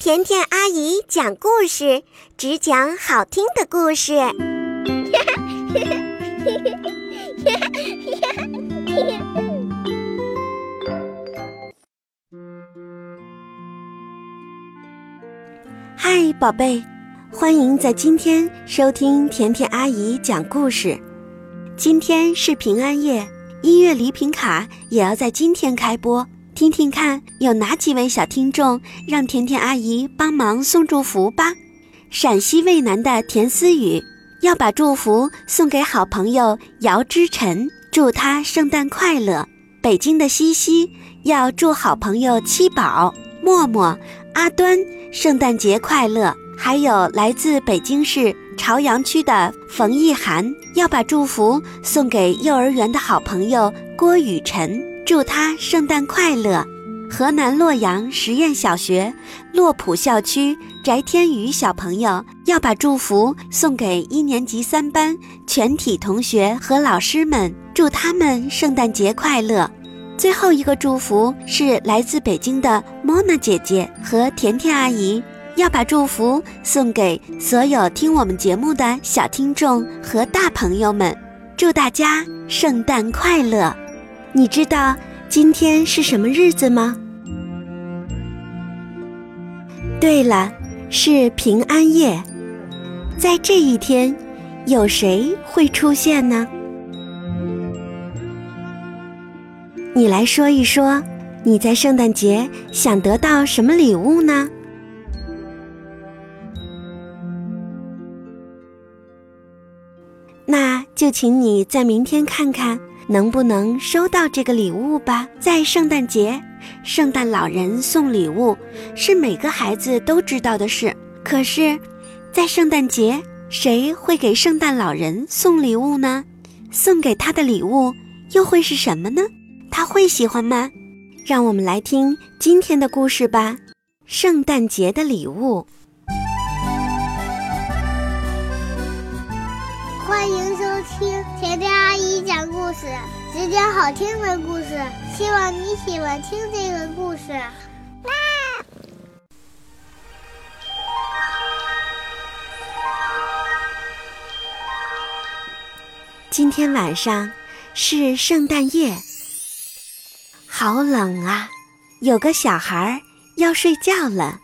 [0.00, 2.02] 甜甜阿姨讲故事，
[2.38, 4.14] 只讲好听的故事。
[15.98, 16.82] 嗨，宝贝，
[17.30, 20.98] 欢迎在今天收听甜甜阿姨讲故事。
[21.76, 23.28] 今天是平安夜，
[23.60, 26.26] 音乐礼品卡也要在今天开播。
[26.60, 28.78] 听听看，有哪几位小听众
[29.08, 31.54] 让甜甜阿姨帮忙送祝福吧？
[32.10, 34.04] 陕西渭南的田思雨
[34.42, 39.48] 要把祝福送给好朋友姚之晨，祝他圣诞快乐。
[39.80, 40.92] 北京的西西
[41.22, 43.98] 要祝好朋友七宝、默默、
[44.34, 44.78] 阿端
[45.10, 46.30] 圣诞节快乐。
[46.58, 54.89] 还有来自北京市朝阳区的冯意涵要把祝福送给幼儿园的好朋友郭雨晨。
[55.10, 56.64] 祝他圣诞快乐！
[57.10, 59.12] 河南洛阳实验小学
[59.52, 69.68] 洛浦校区翟天宇小朋友要把祝福送给一年级三班全体同学和老师们，祝他们圣诞节快乐。
[70.16, 75.20] 最后一个祝福是来自北京的莫娜姐姐和甜甜阿姨，
[75.56, 81.12] 要把祝福送给所有听我们节目的小听众和大朋友们，
[81.56, 83.76] 祝大家圣诞快乐！
[84.32, 84.94] 你知道
[85.28, 86.96] 今天是什么日子吗？
[90.00, 90.52] 对了，
[90.88, 92.22] 是平安夜。
[93.18, 94.14] 在这一天，
[94.66, 96.46] 有谁会出现呢？
[99.94, 101.02] 你来说一说，
[101.42, 104.48] 你在圣诞节想得到什么礼物呢？
[110.46, 112.80] 那就请你在明天看看。
[113.10, 115.26] 能不能收到这个礼物吧？
[115.40, 116.40] 在圣诞节，
[116.84, 118.56] 圣诞老人送礼物
[118.94, 120.96] 是每个孩子都知道的事。
[121.24, 121.76] 可是，
[122.32, 126.24] 在圣诞节，谁会给圣诞老人送礼物呢？
[126.70, 127.92] 送给他的礼物
[128.30, 129.22] 又会是什么呢？
[129.72, 130.70] 他会喜欢吗？
[131.26, 133.56] 让我们来听今天的故事吧。
[134.06, 135.66] 圣诞节的礼物。
[140.82, 142.86] 听甜甜阿姨讲故事，
[143.34, 144.80] 只讲好听的故事。
[145.14, 147.38] 希望你喜欢听这个故事。
[156.30, 157.30] 今天晚上
[157.74, 158.96] 是圣诞夜，
[160.46, 161.50] 好冷啊！
[162.00, 163.02] 有个小孩
[163.36, 164.40] 要睡觉了，啊，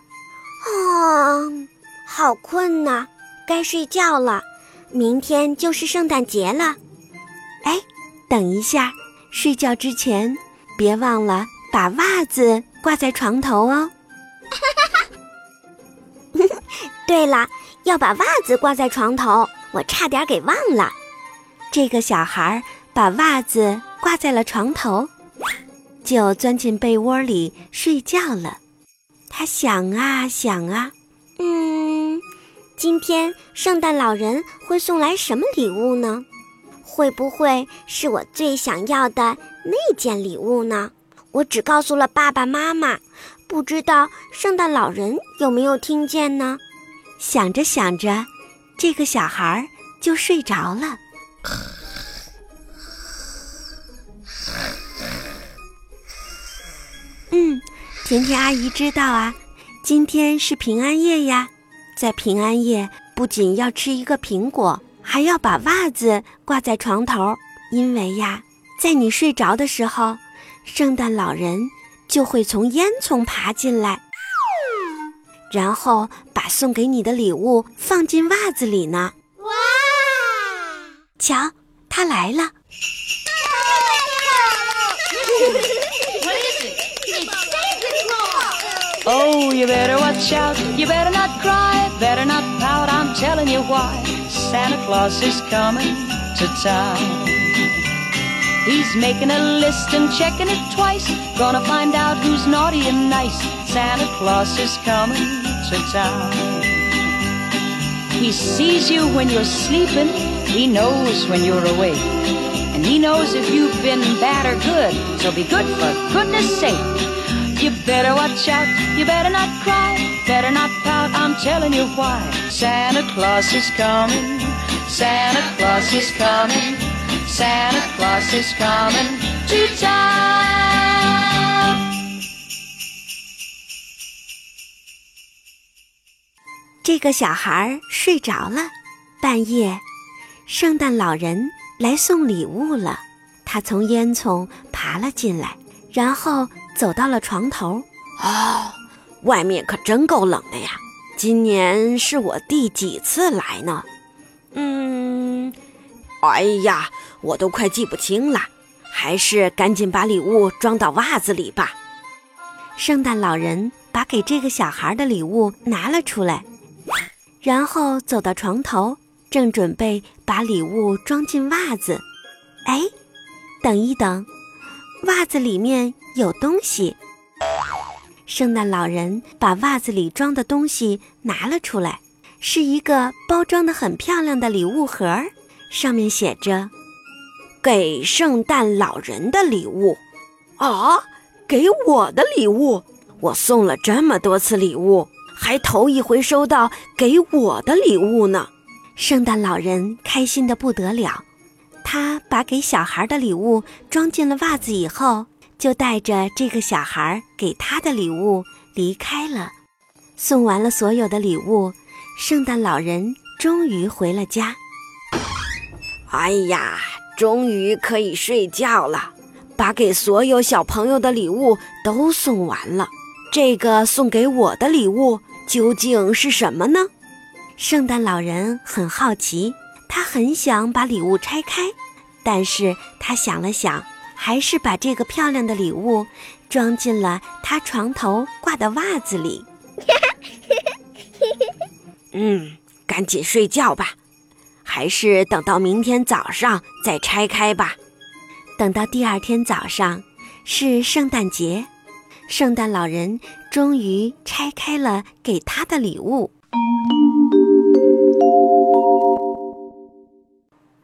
[2.06, 3.06] 好困呐，
[3.48, 4.42] 该睡觉了。
[4.96, 6.74] 明天就是圣诞节了，
[7.64, 7.78] 哎，
[8.30, 8.90] 等一下，
[9.30, 10.34] 睡觉之前
[10.78, 13.90] 别忘了把袜子挂在床头哦。
[17.06, 17.46] 对了，
[17.84, 20.90] 要把袜子挂在床头，我差点给忘了。
[21.70, 22.62] 这个小孩
[22.94, 25.06] 把袜子挂在了床头，
[26.04, 28.58] 就钻进被窝里睡觉了。
[29.28, 30.90] 他想啊想啊，
[32.76, 36.26] 今天圣诞老人会送来什么礼物呢？
[36.82, 40.90] 会不会是我最想要的那件礼物呢？
[41.32, 42.98] 我只告诉了爸爸妈妈，
[43.48, 46.58] 不知道圣诞老人有没有听见呢？
[47.18, 48.26] 想着想着，
[48.76, 49.66] 这个小孩
[49.98, 50.98] 就睡着了。
[57.30, 57.58] 嗯，
[58.04, 59.34] 甜甜阿姨知道啊，
[59.82, 61.48] 今天是平安夜呀。
[61.96, 67.34] 在平安夜，不仅要吃一个苹果，还要把袜子挂在床头，
[67.72, 68.42] 因为呀，
[68.80, 70.18] 在你睡着的时候，
[70.64, 71.70] 圣诞老人
[72.06, 73.98] 就会从烟囱爬进来，
[75.50, 79.14] 然后把送给你的礼物放进袜子里呢。
[79.38, 79.50] 哇！
[81.18, 81.50] 瞧，
[81.88, 82.50] 他来了。
[89.08, 93.62] Oh, you better watch out, you better not cry, better not pout, I'm telling you
[93.62, 94.02] why.
[94.28, 95.94] Santa Claus is coming
[96.38, 97.26] to town.
[98.64, 101.06] He's making a list and checking it twice,
[101.38, 103.38] gonna find out who's naughty and nice.
[103.70, 105.22] Santa Claus is coming
[105.68, 106.32] to town.
[108.12, 110.08] He sees you when you're sleeping,
[110.46, 112.04] he knows when you're awake.
[112.74, 117.15] And he knows if you've been bad or good, so be good for goodness sake.
[117.58, 122.20] You better watch out, you better not cry, better not pout, I'm telling you why.
[122.50, 124.40] Santa Claus is coming,
[124.88, 126.76] Santa Claus is coming,
[127.26, 129.18] Santa Claus is coming
[129.48, 130.36] to town.
[136.84, 138.60] 这个小孩睡着了。
[139.20, 139.80] 半夜，
[140.46, 141.50] 圣诞老人
[141.80, 143.00] 来送礼物了。
[143.44, 145.56] 他从烟囱爬了进来，
[145.92, 147.82] 然后走到了床头。
[148.22, 148.72] 哦，
[149.22, 150.70] 外面可真够冷的呀！
[151.16, 153.82] 今年是我第几次来呢？
[154.52, 155.52] 嗯，
[156.22, 156.90] 哎呀，
[157.22, 158.40] 我都快记不清了，
[158.92, 161.72] 还是赶紧把礼物装到袜子里吧。
[162.76, 166.44] 圣诞老人把给这个小孩的礼物拿了出来，
[167.40, 168.98] 然后走到床头，
[169.30, 172.00] 正准备把礼物装进袜子。
[172.66, 172.82] 哎，
[173.62, 174.26] 等一等，
[175.04, 176.96] 袜子里面有东西。
[178.24, 182.00] 圣诞老人把袜子里装的东西拿了出来，
[182.40, 185.22] 是一个包装的很漂亮的礼物盒，
[185.70, 186.70] 上面写着
[187.62, 189.98] “给圣诞老人的礼物”。
[190.56, 191.04] 啊，
[191.46, 192.82] 给我的礼物！
[193.20, 198.48] 我送了这么多次礼物，还头一回收到给我的礼物呢。
[198.94, 201.22] 圣诞老人开心的不得了，
[201.84, 205.26] 他把给小孩的礼物装进了袜子以后。
[205.58, 208.44] 就带着这个小孩给他的礼物
[208.74, 209.50] 离开了。
[210.16, 211.72] 送完了所有的礼物，
[212.18, 214.54] 圣诞老人终于回了家。
[216.10, 216.78] 哎呀，
[217.16, 219.10] 终于可以睡觉了！
[219.56, 222.88] 把给所有小朋友的礼物都送完了。
[223.32, 226.80] 这个送给我的礼物究竟是什么呢？
[227.56, 229.54] 圣诞老人很好奇，
[229.88, 231.62] 他很想把礼物拆开，
[232.22, 233.82] 但是他想了想。
[234.16, 236.06] 还是把这个漂亮的礼物
[236.48, 239.44] 装进了他床头挂的袜子里。
[242.12, 243.94] 嗯，赶紧睡觉吧，
[244.64, 247.76] 还是等到明天早上再拆开吧。
[248.58, 250.02] 等到第二天早上
[250.44, 251.66] 是圣诞节，
[252.28, 253.20] 圣诞老人
[253.52, 256.32] 终于拆开了给他的礼物。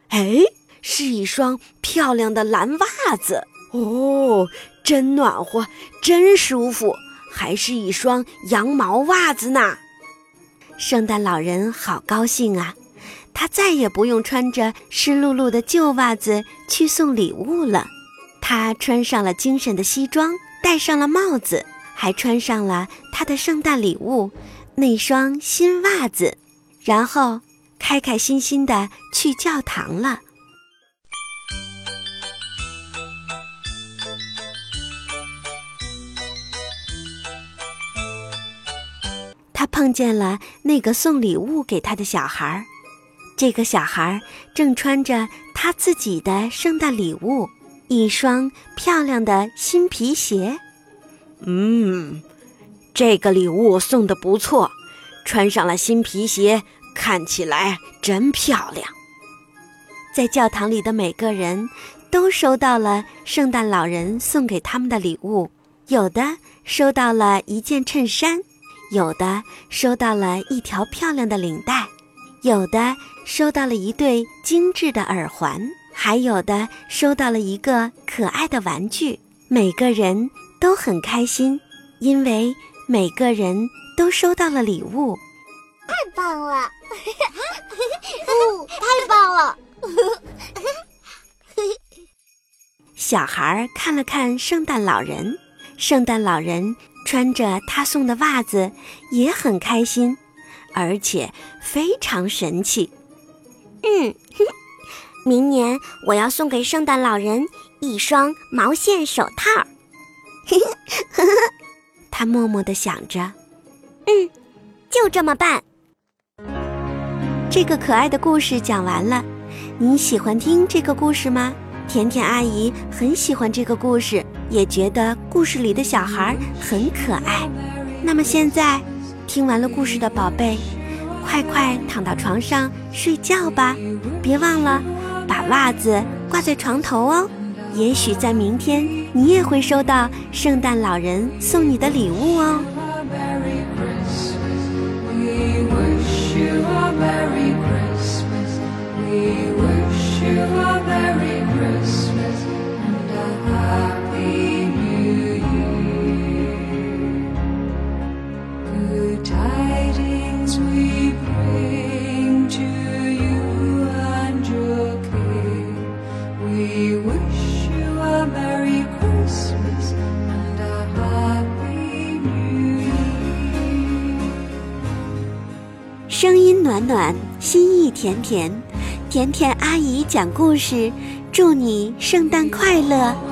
[0.08, 0.42] 哎。
[0.84, 1.60] 是一双
[1.92, 4.48] 漂亮的蓝袜子哦，
[4.82, 5.66] 真暖和，
[6.02, 6.96] 真舒服，
[7.30, 9.76] 还是一双羊毛袜子呢。
[10.78, 12.74] 圣诞老人好高兴啊，
[13.34, 17.86] 他再也不用穿着湿漉漉的旧袜子去送礼物了。
[18.40, 24.30] 他穿上了精神的西装，戴上了帽子，还穿上了他的圣诞礼物——
[24.76, 26.38] 那双新袜子，
[26.82, 27.42] 然后
[27.78, 30.20] 开开心心的去教堂了。
[39.82, 42.64] 碰见了那个送礼物给他的小孩，
[43.36, 44.20] 这个小孩
[44.54, 47.48] 正穿着他自己的圣诞礼物——
[47.90, 50.56] 一双漂亮的新皮鞋。
[51.40, 52.22] 嗯，
[52.94, 54.70] 这个礼物送的不错，
[55.24, 56.62] 穿上了新皮鞋，
[56.94, 58.86] 看起来真漂亮。
[60.14, 61.68] 在教堂里的每个人
[62.08, 65.50] 都收到了圣诞老人送给他们的礼物，
[65.88, 68.42] 有的收到了一件衬衫。
[68.92, 71.88] 有的收到了一条漂亮的领带，
[72.42, 72.94] 有的
[73.24, 75.58] 收到了一对精致的耳环，
[75.94, 79.18] 还有的收到了一个可爱的玩具。
[79.48, 80.30] 每个人
[80.60, 81.58] 都很开心，
[82.00, 82.54] 因为
[82.86, 83.66] 每个人
[83.96, 85.16] 都收到了礼物。
[85.88, 86.60] 太棒了！
[88.28, 88.76] 哦，太
[89.08, 89.56] 棒了！
[92.94, 95.38] 小孩看了看圣诞老人，
[95.78, 96.76] 圣诞老人。
[97.04, 98.72] 穿着他送的袜子
[99.10, 100.16] 也很开心，
[100.74, 102.90] 而且非常神气。
[103.82, 104.14] 嗯，
[105.24, 107.46] 明年我要送给圣诞老人
[107.80, 109.66] 一双毛线手套。
[112.10, 113.32] 他默默地想着。
[114.06, 114.30] 嗯，
[114.90, 115.62] 就这么办。
[117.50, 119.24] 这个可爱的故事讲完了，
[119.78, 121.52] 你喜欢听这个故事吗？
[121.88, 124.24] 甜甜阿姨很喜欢这个故事。
[124.52, 127.48] 也觉得故事里的小孩很可爱。
[128.02, 128.78] 那么现在，
[129.26, 130.58] 听完了故事的宝贝，
[131.24, 133.74] 快快躺到床上睡觉吧！
[134.20, 134.82] 别忘了
[135.26, 137.30] 把袜子挂在床头哦。
[137.74, 142.60] 也许在明天，你也会收到圣诞老人送你的礼物哦。
[176.08, 178.50] 声音暖暖心意甜甜。
[179.10, 180.90] 甜甜阿姨讲故事
[181.30, 183.31] 祝你圣诞快乐。